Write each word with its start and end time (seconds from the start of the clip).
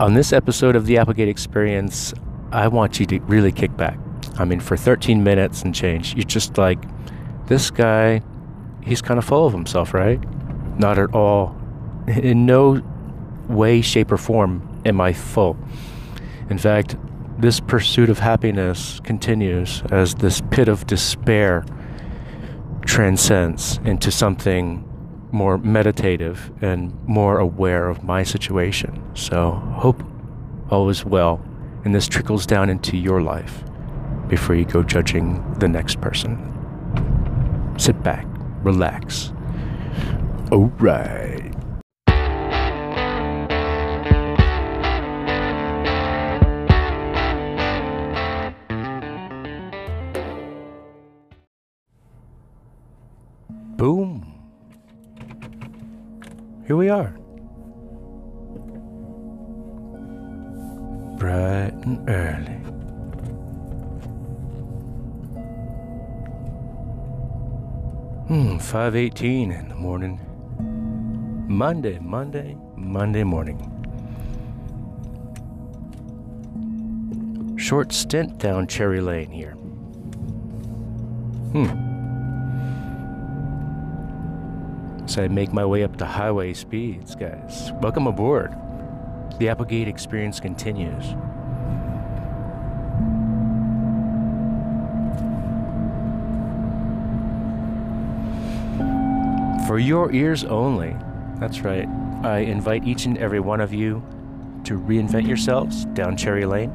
On 0.00 0.14
this 0.14 0.32
episode 0.32 0.74
of 0.74 0.86
the 0.86 0.98
Applegate 0.98 1.28
Experience, 1.28 2.12
I 2.50 2.66
want 2.66 2.98
you 2.98 3.06
to 3.06 3.20
really 3.20 3.52
kick 3.52 3.76
back. 3.76 3.96
I 4.36 4.44
mean, 4.44 4.58
for 4.58 4.76
13 4.76 5.22
minutes 5.22 5.62
and 5.62 5.72
change, 5.72 6.14
you're 6.16 6.24
just 6.24 6.58
like, 6.58 6.80
this 7.46 7.70
guy, 7.70 8.20
he's 8.82 9.00
kind 9.00 9.18
of 9.18 9.24
full 9.24 9.46
of 9.46 9.52
himself, 9.52 9.94
right? 9.94 10.20
Not 10.80 10.98
at 10.98 11.14
all. 11.14 11.56
In 12.08 12.44
no 12.44 12.82
way, 13.48 13.82
shape, 13.82 14.10
or 14.10 14.16
form 14.16 14.82
am 14.84 15.00
I 15.00 15.12
full. 15.12 15.56
In 16.50 16.58
fact, 16.58 16.96
this 17.38 17.60
pursuit 17.60 18.10
of 18.10 18.18
happiness 18.18 18.98
continues 19.04 19.84
as 19.92 20.16
this 20.16 20.42
pit 20.50 20.66
of 20.66 20.88
despair 20.88 21.64
transcends 22.84 23.78
into 23.84 24.10
something 24.10 24.90
more 25.34 25.58
meditative 25.58 26.50
and 26.62 26.94
more 27.06 27.38
aware 27.38 27.88
of 27.88 28.02
my 28.04 28.22
situation. 28.22 29.02
So, 29.14 29.50
hope 29.76 30.02
all 30.70 30.88
is 30.88 31.04
well 31.04 31.44
and 31.84 31.94
this 31.94 32.08
trickles 32.08 32.46
down 32.46 32.70
into 32.70 32.96
your 32.96 33.20
life 33.20 33.62
before 34.28 34.54
you 34.54 34.64
go 34.64 34.82
judging 34.82 35.42
the 35.58 35.68
next 35.68 36.00
person. 36.00 36.38
Sit 37.76 38.02
back, 38.02 38.26
relax. 38.62 39.32
All 40.50 40.72
right. 40.78 41.33
Here 56.66 56.76
we 56.76 56.88
are. 56.88 57.14
Bright 61.18 61.74
and 61.84 62.08
early. 62.08 62.54
Hmm, 68.28 68.56
518 68.56 69.52
in 69.52 69.68
the 69.68 69.74
morning. 69.74 70.18
Monday, 71.46 71.98
Monday, 71.98 72.56
Monday 72.76 73.24
morning. 73.24 73.70
Short 77.58 77.92
stint 77.92 78.38
down 78.38 78.66
Cherry 78.68 79.02
Lane 79.02 79.30
here. 79.30 79.52
Hmm. 81.52 81.83
As 85.14 85.18
I 85.18 85.28
make 85.28 85.52
my 85.52 85.64
way 85.64 85.84
up 85.84 85.96
to 85.98 86.04
highway 86.04 86.52
speeds, 86.54 87.14
guys. 87.14 87.70
Welcome 87.80 88.08
aboard. 88.08 88.52
The 89.38 89.48
Applegate 89.48 89.86
experience 89.86 90.40
continues. 90.40 91.04
For 99.68 99.78
your 99.78 100.10
ears 100.10 100.42
only. 100.42 100.96
That's 101.38 101.60
right. 101.60 101.86
I 102.24 102.38
invite 102.38 102.82
each 102.82 103.06
and 103.06 103.16
every 103.18 103.38
one 103.38 103.60
of 103.60 103.72
you 103.72 104.02
to 104.64 104.80
reinvent 104.80 105.28
yourselves 105.28 105.84
down 105.94 106.16
Cherry 106.16 106.44
Lane. 106.44 106.72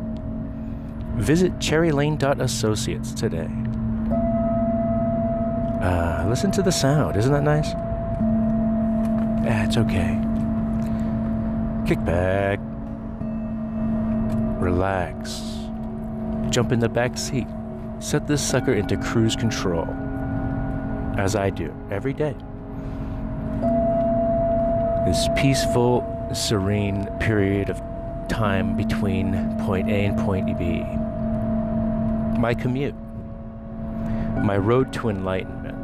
Visit 1.18 1.60
cherrylane.associates 1.60 3.12
today. 3.12 3.50
Uh, 5.84 6.26
listen 6.30 6.52
to 6.52 6.62
the 6.62 6.72
sound. 6.72 7.18
Isn't 7.18 7.34
that 7.34 7.44
nice? 7.44 7.74
Ah, 9.52 9.64
it's 9.64 9.78
okay. 9.78 10.16
Kick 11.88 12.06
back. 12.06 12.60
Relax. 14.62 15.42
Jump 16.52 16.72
in 16.72 16.80
the 16.80 16.88
back 16.88 17.18
seat. 17.18 17.48
Set 17.98 18.28
this 18.28 18.44
sucker 18.44 18.74
into 18.74 18.96
cruise 18.96 19.36
control. 19.36 19.88
As 21.18 21.36
I 21.36 21.50
do 21.50 21.74
every 21.90 22.14
day. 22.14 22.36
This 25.08 25.28
peaceful, 25.36 26.06
serene 26.32 27.08
period 27.20 27.72
of 27.72 27.82
time 28.28 28.78
between 28.78 29.34
point 29.66 29.90
A 29.90 30.06
and 30.06 30.20
point 30.20 30.60
B. 30.60 30.84
My 32.40 32.54
commute. 32.54 32.94
My 34.44 34.58
road 34.58 34.94
to 34.94 35.10
enlightenment. 35.10 35.79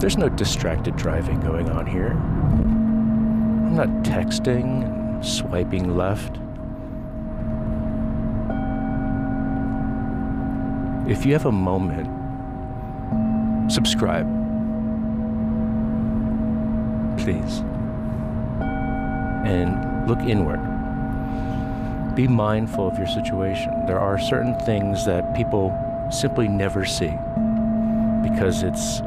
There's 0.00 0.16
no 0.16 0.30
distracted 0.30 0.96
driving 0.96 1.40
going 1.40 1.68
on 1.68 1.86
here. 1.86 2.12
I'm 2.12 3.76
not 3.76 3.88
texting 4.02 4.82
and 4.82 5.22
swiping 5.24 5.94
left. 5.94 6.38
If 11.06 11.26
you 11.26 11.34
have 11.34 11.44
a 11.44 11.52
moment, 11.52 12.08
subscribe. 13.70 14.26
Please. 17.18 17.58
And 19.44 20.08
look 20.08 20.20
inward. 20.20 20.60
Be 22.16 22.26
mindful 22.26 22.88
of 22.88 22.96
your 22.96 23.06
situation. 23.06 23.84
There 23.86 24.00
are 24.00 24.18
certain 24.18 24.58
things 24.60 25.04
that 25.04 25.36
people 25.36 25.76
simply 26.10 26.48
never 26.48 26.86
see 26.86 27.12
because 28.22 28.62
it's 28.62 29.02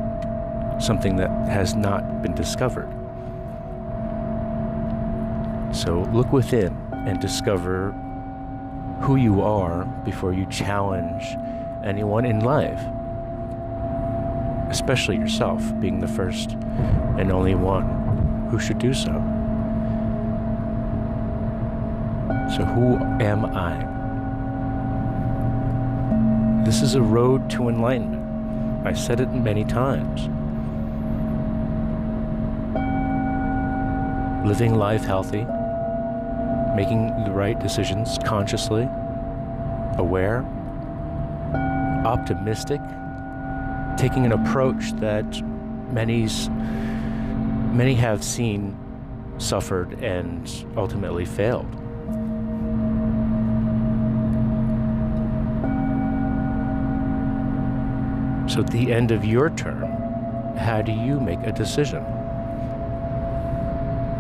something 0.84 1.16
that 1.16 1.30
has 1.48 1.76
not 1.76 2.22
been 2.22 2.36
discovered. 2.36 2.90
So 5.74 6.04
look 6.14 6.32
within 6.32 6.78
and 7.08 7.20
discover 7.20 7.92
who 9.02 9.16
you 9.16 9.42
are 9.42 9.86
before 10.06 10.34
you 10.34 10.46
challenge 10.48 11.36
anyone 11.84 12.26
in 12.26 12.42
life, 12.42 12.80
especially 14.70 15.18
yourself, 15.18 15.62
being 15.80 16.00
the 16.00 16.08
first 16.08 16.52
and 17.18 17.32
only 17.32 17.56
one 17.56 18.48
who 18.50 18.60
should 18.60 18.80
do 18.80 18.94
so. 18.94 19.12
So, 22.56 22.64
who 22.64 22.98
am 23.22 23.46
I? 23.46 23.90
This 26.64 26.82
is 26.82 26.96
a 26.96 27.02
road 27.02 27.50
to 27.52 27.68
enlightenment. 27.68 28.86
I 28.86 28.94
said 28.94 29.20
it 29.20 29.32
many 29.32 29.66
times. 29.66 30.30
Living 34.44 34.76
life 34.76 35.04
healthy, 35.04 35.46
making 36.76 37.08
the 37.24 37.32
right 37.32 37.60
decisions 37.60 38.18
consciously, 38.26 38.88
aware, 39.98 40.44
optimistic, 42.06 42.82
taking 43.98 44.26
an 44.26 44.34
approach 44.34 44.92
that 45.00 45.26
many's 45.92 46.50
many 47.72 47.94
have 47.94 48.24
seen 48.24 48.78
suffered 49.38 49.94
and 50.04 50.66
ultimately 50.76 51.26
failed. 51.26 51.72
So 58.50 58.60
at 58.60 58.70
the 58.70 58.92
end 58.92 59.12
of 59.12 59.24
your 59.26 59.50
term, 59.52 59.86
how 60.58 60.82
do 60.82 60.92
you 60.92 61.20
make 61.20 61.40
a 61.44 61.52
decision? 61.52 62.04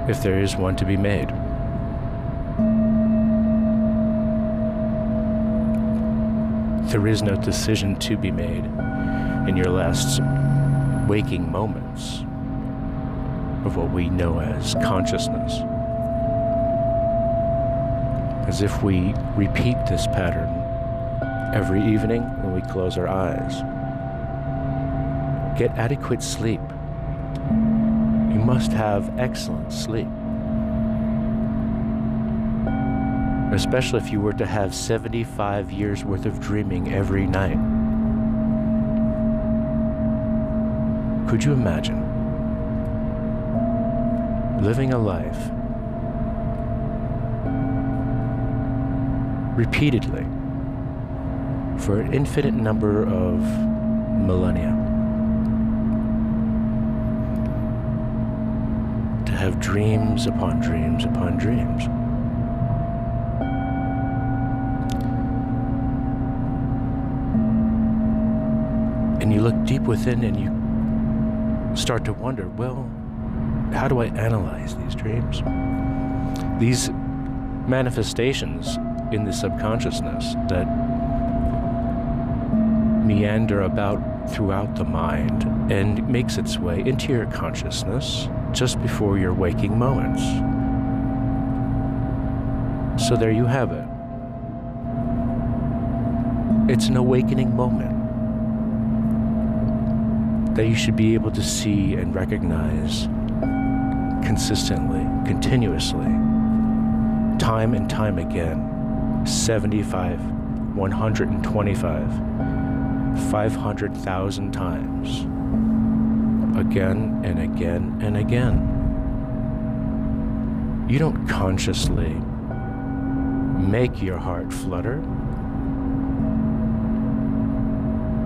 If 0.07 0.21
there 0.21 0.39
is 0.39 0.57
one 0.57 0.75
to 0.75 0.85
be 0.85 0.97
made. 0.97 1.29
There 6.91 7.07
is 7.07 7.23
no 7.23 7.35
decision 7.35 7.95
to 7.99 8.17
be 8.17 8.29
made 8.29 8.65
in 9.47 9.55
your 9.55 9.69
last 9.69 10.21
waking 11.07 11.51
moments 11.51 12.19
of 13.65 13.77
what 13.77 13.91
we 13.91 14.09
know 14.09 14.39
as 14.39 14.75
consciousness. 14.83 15.53
As 18.47 18.61
if 18.61 18.83
we 18.83 19.13
repeat 19.35 19.77
this 19.87 20.05
pattern 20.07 20.49
every 21.53 21.81
evening 21.81 22.23
when 22.43 22.53
we 22.53 22.61
close 22.61 22.97
our 22.97 23.07
eyes. 23.07 23.61
Get 25.57 25.71
adequate 25.77 26.21
sleep. 26.21 26.59
Must 28.53 28.71
have 28.73 29.17
excellent 29.17 29.73
sleep. 29.73 30.07
Especially 33.51 33.99
if 33.99 34.11
you 34.11 34.21
were 34.21 34.33
to 34.33 34.45
have 34.45 34.75
75 34.75 35.71
years 35.71 36.05
worth 36.05 36.27
of 36.27 36.39
dreaming 36.39 36.93
every 36.93 37.25
night. 37.25 37.57
Could 41.27 41.43
you 41.43 41.53
imagine 41.53 41.99
living 44.61 44.93
a 44.93 44.99
life 44.99 45.49
repeatedly 49.57 50.27
for 51.83 51.99
an 51.99 52.13
infinite 52.13 52.53
number 52.53 53.01
of 53.01 53.39
millennia? 54.11 54.82
have 59.43 59.59
dreams 59.59 60.25
upon 60.25 60.61
dreams 60.61 61.03
upon 61.03 61.37
dreams. 61.37 61.83
And 69.21 69.33
you 69.33 69.41
look 69.41 69.65
deep 69.65 69.81
within 69.81 70.23
and 70.23 70.39
you 70.39 71.75
start 71.75 72.05
to 72.05 72.13
wonder 72.13 72.47
well, 72.47 72.89
how 73.73 73.89
do 73.89 73.99
I 73.99 74.05
analyze 74.05 74.77
these 74.77 74.95
dreams? 74.95 75.41
These 76.57 76.89
manifestations 77.67 78.77
in 79.11 79.25
the 79.25 79.33
subconsciousness 79.33 80.35
that 80.47 80.67
meander 83.05 83.63
about 83.63 83.99
throughout 84.31 84.73
the 84.77 84.85
mind 84.85 85.43
and 85.69 86.07
makes 86.07 86.37
its 86.37 86.57
way 86.57 86.79
into 86.79 87.11
your 87.11 87.25
consciousness 87.25 88.29
just 88.53 88.81
before 88.81 89.17
your 89.17 89.33
waking 89.33 89.77
moments. 89.77 90.23
So 93.07 93.15
there 93.15 93.31
you 93.31 93.45
have 93.45 93.71
it. 93.71 93.85
It's 96.71 96.87
an 96.87 96.95
awakening 96.95 97.55
moment 97.55 97.91
that 100.55 100.67
you 100.67 100.75
should 100.75 100.95
be 100.95 101.15
able 101.15 101.31
to 101.31 101.41
see 101.41 101.95
and 101.95 102.13
recognize 102.13 103.07
consistently, 104.23 105.01
continuously, 105.25 106.05
time 107.39 107.73
and 107.73 107.89
time 107.89 108.19
again 108.19 109.25
75, 109.25 110.19
125, 110.75 112.11
500,000 113.31 114.51
times, 114.51 115.25
again 116.55 117.21
and 117.23 117.39
again 117.39 117.99
and 118.01 118.17
again. 118.17 118.69
You 120.89 120.99
don't 120.99 121.27
consciously 121.27 122.13
make 123.59 124.01
your 124.01 124.17
heart 124.17 124.51
flutter, 124.51 124.97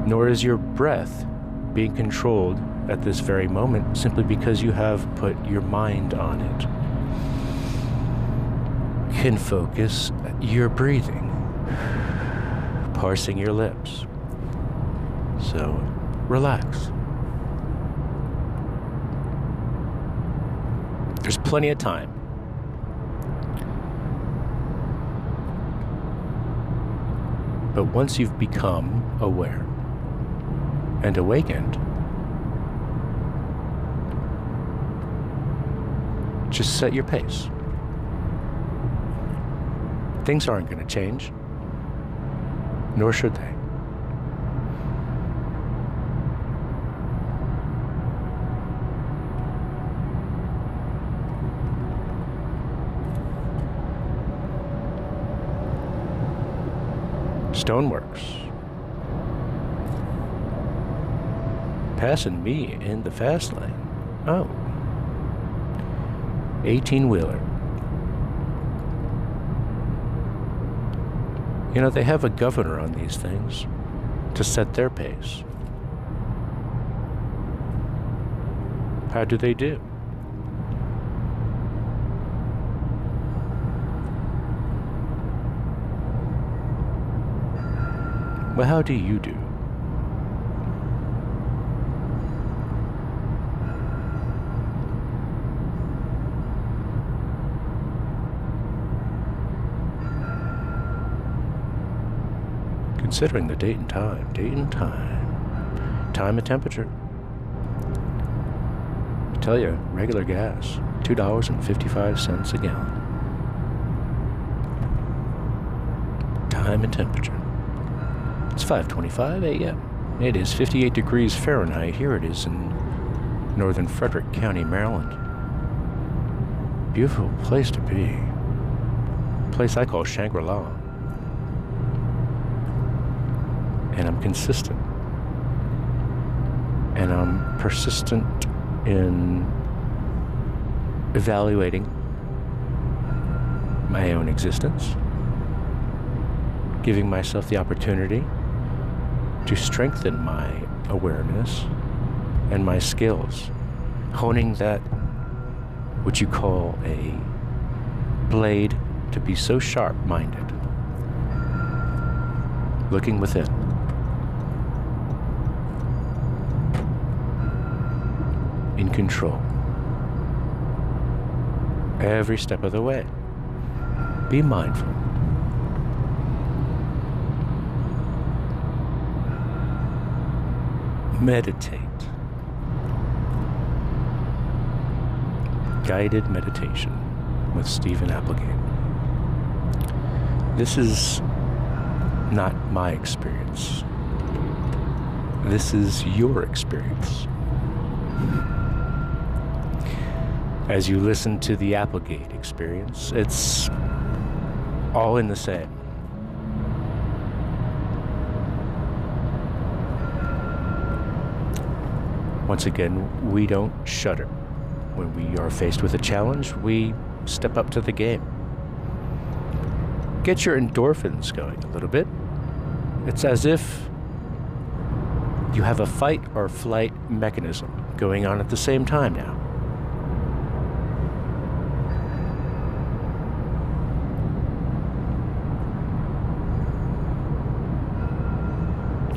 nor 0.07 0.27
is 0.27 0.43
your 0.43 0.57
breath 0.57 1.25
being 1.73 1.95
controlled 1.95 2.59
at 2.89 3.01
this 3.03 3.19
very 3.19 3.47
moment 3.47 3.97
simply 3.97 4.23
because 4.23 4.63
you 4.63 4.71
have 4.71 5.07
put 5.15 5.35
your 5.45 5.61
mind 5.61 6.13
on 6.13 6.41
it. 6.41 6.67
Can 9.21 9.37
focus 9.37 10.11
your 10.41 10.69
breathing, 10.69 11.29
parsing 12.93 13.37
your 13.37 13.53
lips. 13.53 14.05
So 15.39 15.71
relax. 16.27 16.91
There's 21.27 21.37
plenty 21.39 21.67
of 21.67 21.77
time. 21.77 22.09
But 27.75 27.83
once 27.83 28.17
you've 28.17 28.39
become 28.39 29.03
aware 29.19 29.65
and 31.03 31.17
awakened, 31.17 31.73
just 36.49 36.79
set 36.79 36.93
your 36.93 37.03
pace. 37.03 37.49
Things 40.23 40.47
aren't 40.47 40.69
going 40.69 40.79
to 40.79 40.85
change, 40.85 41.33
nor 42.95 43.11
should 43.11 43.35
they. 43.35 43.56
Stoneworks. 57.67 58.23
Passing 61.97 62.41
me 62.41 62.77
in 62.79 63.03
the 63.03 63.11
fast 63.11 63.51
lane. 63.51 63.73
Oh. 64.25 64.49
18 66.63 67.09
wheeler. 67.09 67.41
You 71.75 71.81
know, 71.81 71.89
they 71.89 72.03
have 72.03 72.23
a 72.23 72.29
governor 72.29 72.79
on 72.79 72.93
these 72.93 73.17
things 73.17 73.67
to 74.35 74.45
set 74.45 74.73
their 74.75 74.89
pace. 74.89 75.43
How 79.11 79.25
do 79.25 79.37
they 79.37 79.53
do? 79.53 79.81
Well, 88.57 88.67
how 88.67 88.81
do 88.81 88.93
you 88.93 89.19
do? 89.19 89.37
Considering 102.97 103.47
the 103.47 103.55
date 103.55 103.75
and 103.77 103.87
time, 103.87 104.33
date 104.33 104.53
and 104.53 104.71
time, 104.71 106.13
time 106.13 106.39
and 106.39 106.47
temperature. 106.47 106.89
I 109.33 109.37
tell 109.39 109.59
you, 109.59 109.77
regular 109.91 110.23
gas, 110.23 110.79
$2.55 111.03 112.53
a 112.53 112.57
gallon. 112.57 112.89
Time 116.49 116.83
and 116.83 116.91
temperature. 116.91 117.46
It's 118.57 118.65
5:25 118.65 119.43
a.m. 119.43 120.17
It 120.19 120.35
is 120.35 120.51
58 120.51 120.91
degrees 120.91 121.35
Fahrenheit. 121.35 121.93
Here 121.93 122.15
it 122.15 122.23
is 122.23 122.47
in 122.47 122.73
northern 123.55 123.87
Frederick 123.87 124.33
County, 124.33 124.63
Maryland. 124.63 125.15
Beautiful 126.91 127.31
place 127.43 127.69
to 127.69 127.79
be. 127.81 128.17
Place 129.51 129.77
I 129.77 129.85
call 129.85 130.03
Shangri-La. 130.03 130.65
And 133.93 134.07
I'm 134.07 134.19
consistent. 134.23 134.81
And 136.95 137.13
I'm 137.13 137.59
persistent 137.59 138.25
in 138.87 139.45
evaluating 141.13 141.83
my 143.91 144.13
own 144.13 144.27
existence, 144.27 144.95
giving 146.81 147.07
myself 147.07 147.49
the 147.49 147.57
opportunity 147.57 148.23
to 149.47 149.55
strengthen 149.55 150.19
my 150.19 150.51
awareness 150.89 151.63
and 152.51 152.65
my 152.65 152.77
skills, 152.77 153.49
honing 154.13 154.53
that 154.55 154.79
what 156.03 156.19
you 156.19 156.27
call 156.27 156.77
a 156.83 157.13
blade 158.29 158.77
to 159.13 159.21
be 159.21 159.33
so 159.33 159.57
sharp 159.57 159.95
minded, 160.05 160.51
looking 162.91 163.21
within. 163.21 163.47
In 168.77 168.89
control. 168.89 169.41
Every 172.01 172.37
step 172.37 172.63
of 172.63 172.73
the 172.73 172.81
way. 172.81 173.05
Be 174.29 174.41
mindful. 174.41 175.06
Meditate. 181.19 181.81
Guided 185.83 186.27
meditation 186.27 186.93
with 187.55 187.67
Steven 187.67 188.11
Applegate. 188.11 188.45
This 190.57 190.77
is 190.77 191.21
not 192.31 192.53
my 192.71 192.91
experience. 192.91 193.83
This 195.45 195.73
is 195.73 196.05
your 196.05 196.43
experience. 196.43 197.27
As 200.69 200.87
you 200.87 200.99
listen 200.99 201.39
to 201.39 201.55
the 201.55 201.73
Applegate 201.73 202.31
experience, 202.33 203.11
it's 203.13 203.69
all 204.93 205.17
in 205.17 205.27
the 205.29 205.35
same. 205.35 205.69
Once 212.47 212.65
again, 212.65 213.31
we 213.31 213.45
don't 213.45 213.73
shudder. 213.85 214.25
When 214.95 215.13
we 215.15 215.37
are 215.37 215.49
faced 215.49 215.83
with 215.83 215.93
a 215.93 215.97
challenge, 215.97 216.53
we 216.53 216.93
step 217.25 217.57
up 217.57 217.69
to 217.71 217.81
the 217.81 217.91
game. 217.91 218.21
Get 220.23 220.45
your 220.45 220.59
endorphins 220.59 221.35
going 221.35 221.61
a 221.63 221.67
little 221.67 221.89
bit. 221.89 222.07
It's 223.05 223.25
as 223.25 223.45
if 223.45 223.89
you 225.53 225.63
have 225.63 225.81
a 225.81 225.85
fight 225.85 226.21
or 226.35 226.47
flight 226.47 226.93
mechanism 227.09 227.85
going 227.97 228.25
on 228.25 228.39
at 228.39 228.49
the 228.49 228.57
same 228.57 228.85
time 228.85 229.13
now. 229.13 229.33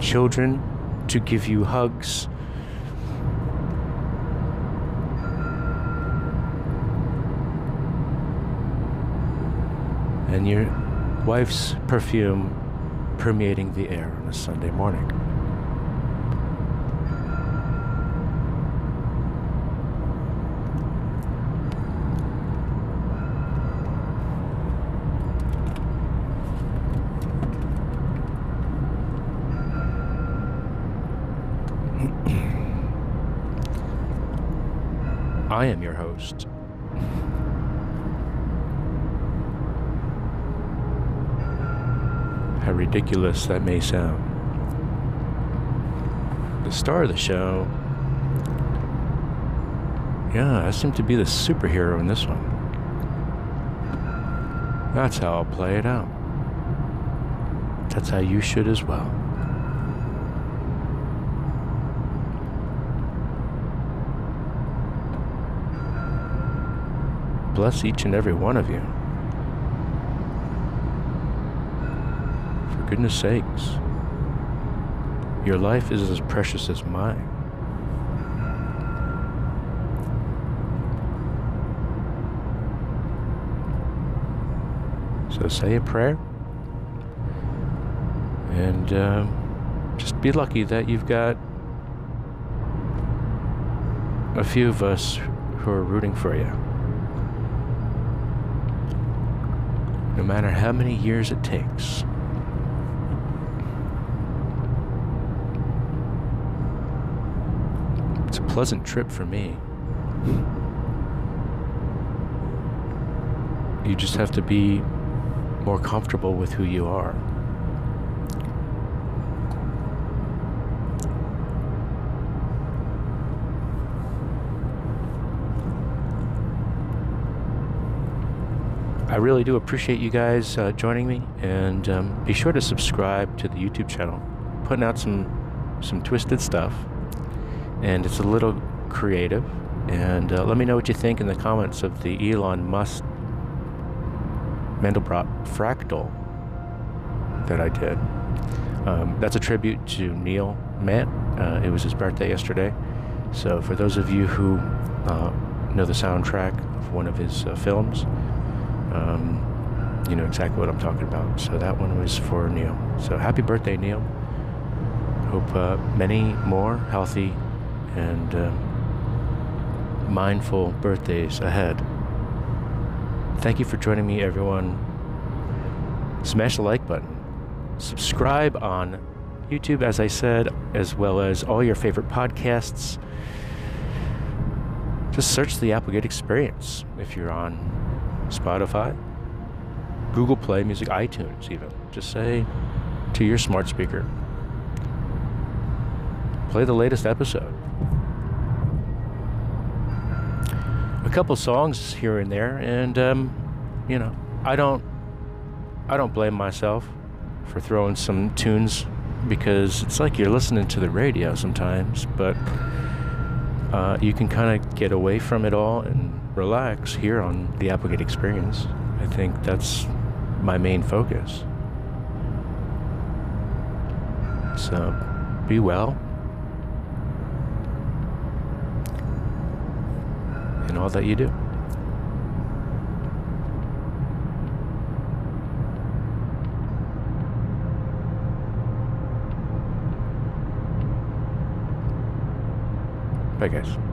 Children 0.01 0.61
to 1.09 1.21
give 1.21 1.47
you 1.47 1.65
hugs. 1.65 2.27
And 10.31 10.49
your 10.49 10.65
wife's 11.27 11.75
perfume 11.89 12.55
permeating 13.19 13.73
the 13.73 13.89
air 13.89 14.17
on 14.23 14.29
a 14.29 14.33
Sunday 14.33 14.71
morning. 14.71 15.11
I 35.51 35.67
am 35.67 35.83
your 35.83 35.95
host. 35.95 36.47
Ridiculous 42.81 43.45
that 43.45 43.63
may 43.63 43.79
sound. 43.79 44.25
The 46.65 46.73
star 46.73 47.03
of 47.03 47.11
the 47.11 47.17
show. 47.17 47.69
Yeah, 50.35 50.67
I 50.67 50.71
seem 50.71 50.93
to 50.93 51.03
be 51.03 51.15
the 51.15 51.25
superhero 51.25 52.01
in 52.01 52.07
this 52.07 52.25
one. 52.27 52.43
That's 54.95 55.19
how 55.19 55.35
I'll 55.35 55.45
play 55.45 55.77
it 55.77 55.85
out. 55.85 56.09
That's 57.91 58.09
how 58.09 58.21
you 58.21 58.41
should 58.41 58.67
as 58.67 58.83
well. 58.83 59.11
Bless 67.55 67.85
each 67.85 68.07
and 68.07 68.15
every 68.15 68.33
one 68.33 68.57
of 68.57 68.71
you. 68.71 68.81
Goodness 72.91 73.15
sakes, 73.15 73.79
your 75.47 75.57
life 75.57 75.93
is 75.93 76.11
as 76.11 76.21
precious 76.23 76.69
as 76.69 76.85
mine. 76.85 77.27
So 85.31 85.47
say 85.49 85.77
a 85.77 85.81
prayer 85.81 86.19
and 88.51 88.93
uh, 88.93 89.27
just 89.97 90.21
be 90.21 90.33
lucky 90.33 90.65
that 90.65 90.89
you've 90.89 91.07
got 91.07 91.37
a 94.37 94.45
few 94.45 94.69
of 94.69 94.83
us 94.83 95.21
who 95.59 95.71
are 95.71 95.85
rooting 95.85 96.15
for 96.15 96.35
you. 96.35 96.45
No 100.17 100.25
matter 100.25 100.51
how 100.51 100.73
many 100.73 100.97
years 100.97 101.31
it 101.31 101.43
takes. 101.45 102.05
It's 108.31 108.39
a 108.39 108.43
pleasant 108.61 108.85
trip 108.85 109.11
for 109.11 109.25
me. 109.25 109.57
You 113.88 113.97
just 113.97 114.17
have 114.17 114.31
to 114.33 114.43
be 114.43 114.81
more 115.64 115.79
comfortable 115.79 116.35
with 116.35 116.52
who 116.52 116.64
you 116.64 116.87
are. 116.87 117.14
I 129.09 129.17
really 129.17 129.43
do 129.43 129.57
appreciate 129.57 130.00
you 130.00 130.11
guys 130.11 130.59
uh, 130.59 130.73
joining 130.73 131.07
me, 131.07 131.23
and 131.40 131.88
um, 131.88 132.25
be 132.26 132.35
sure 132.35 132.52
to 132.52 132.61
subscribe 132.61 133.38
to 133.38 133.49
the 133.49 133.55
YouTube 133.55 133.88
channel. 133.88 134.21
Putting 134.64 134.85
out 134.85 134.99
some 134.99 135.25
some 135.81 136.02
twisted 136.02 136.43
stuff, 136.43 136.75
and 137.83 138.05
it's 138.05 138.19
a 138.19 138.23
little 138.23 138.61
creative. 138.89 139.45
And 139.89 140.33
uh, 140.33 140.45
let 140.45 140.57
me 140.57 140.65
know 140.65 140.77
what 140.77 140.89
you 140.89 140.95
think 140.95 141.21
in 141.21 141.27
the 141.27 141.35
comments 141.35 141.83
of 141.83 142.03
the 142.03 142.31
Elon 142.31 142.65
Musk 142.65 143.03
Mandelbrot 144.81 145.27
fractal 145.47 146.11
that 147.49 147.61
I 147.61 147.69
did. 147.69 147.99
Um, 148.87 149.17
that's 149.21 149.37
a 149.37 149.41
tribute 149.41 149.85
to 149.89 150.15
Neil 150.15 150.57
Matt. 150.81 151.09
Uh, 151.39 151.61
it 151.65 151.71
was 151.71 151.83
his 151.83 151.95
birthday 151.95 152.29
yesterday. 152.29 152.73
So 153.33 153.61
for 153.61 153.75
those 153.75 153.97
of 153.97 154.11
you 154.11 154.27
who 154.27 154.59
uh, 155.11 155.33
know 155.75 155.85
the 155.85 155.93
soundtrack 155.93 156.59
of 156.77 156.93
one 156.93 157.07
of 157.07 157.17
his 157.17 157.45
uh, 157.45 157.55
films, 157.55 158.05
um, 158.93 159.47
you 160.09 160.17
know 160.17 160.25
exactly 160.25 160.59
what 160.59 160.69
I'm 160.69 160.79
talking 160.79 161.03
about. 161.03 161.41
So 161.41 161.59
that 161.59 161.79
one 161.79 161.99
was 161.99 162.19
for 162.19 162.49
Neil. 162.49 162.77
So 163.01 163.17
happy 163.17 163.43
birthday, 163.43 163.77
Neil. 163.77 164.01
Hope 165.31 165.55
uh, 165.55 165.77
many 165.97 166.23
more 166.45 166.79
healthy 166.79 167.33
and 167.97 168.35
uh, 168.35 168.51
mindful 170.11 170.73
birthdays 170.81 171.41
ahead. 171.41 171.83
Thank 173.41 173.59
you 173.59 173.65
for 173.65 173.77
joining 173.77 174.07
me, 174.07 174.21
everyone. 174.21 174.79
Smash 176.23 176.57
the 176.57 176.63
like 176.63 176.87
button. 176.87 177.17
Subscribe 177.79 178.63
on 178.63 178.99
YouTube, 179.51 179.83
as 179.83 179.99
I 179.99 180.07
said, 180.07 180.49
as 180.75 180.95
well 180.95 181.21
as 181.21 181.43
all 181.43 181.65
your 181.65 181.75
favorite 181.75 182.09
podcasts. 182.09 182.99
Just 185.13 185.33
search 185.33 185.59
the 185.59 185.73
Applegate 185.73 186.05
Experience 186.05 186.85
if 186.99 187.17
you're 187.17 187.31
on 187.31 187.59
Spotify, 188.29 188.97
Google 190.15 190.37
Play 190.37 190.63
Music, 190.63 190.89
iTunes, 190.89 191.51
even. 191.51 191.71
Just 191.91 192.13
say 192.13 192.47
to 193.15 193.25
your 193.25 193.39
smart 193.39 193.69
speaker, 193.69 194.09
play 196.51 196.65
the 196.65 196.75
latest 196.75 197.07
episode. 197.07 197.53
A 201.11 201.12
couple 201.12 201.35
songs 201.35 201.93
here 201.93 202.21
and 202.21 202.31
there, 202.31 202.59
and 202.59 202.97
um, 202.97 203.85
you 203.88 203.99
know, 203.99 204.14
I 204.45 204.55
don't, 204.55 204.81
I 205.88 205.97
don't 205.97 206.14
blame 206.14 206.35
myself 206.35 206.88
for 207.47 207.59
throwing 207.59 207.97
some 207.97 208.33
tunes 208.37 208.87
because 209.26 209.83
it's 209.83 209.99
like 209.99 210.21
you're 210.21 210.31
listening 210.31 210.69
to 210.69 210.79
the 210.79 210.88
radio 210.88 211.35
sometimes, 211.35 212.07
but 212.17 212.37
uh, 213.73 213.99
you 214.00 214.12
can 214.12 214.29
kind 214.29 214.61
of 214.61 214.76
get 214.76 214.93
away 214.93 215.19
from 215.19 215.45
it 215.45 215.52
all 215.52 215.81
and 215.81 216.37
relax 216.37 216.95
here 216.95 217.21
on 217.21 217.59
the 217.59 217.71
Applegate 217.71 218.00
Experience. 218.00 218.69
I 219.00 219.07
think 219.07 219.43
that's 219.43 219.88
my 220.43 220.59
main 220.59 220.81
focus. 220.81 221.43
So 224.57 224.95
be 225.49 225.59
well. 225.59 225.99
In 230.69 230.70
all 230.81 230.89
that 230.89 231.05
you 231.05 231.15
do. 231.15 231.29
Bye, 243.39 243.49
guys. 243.49 243.90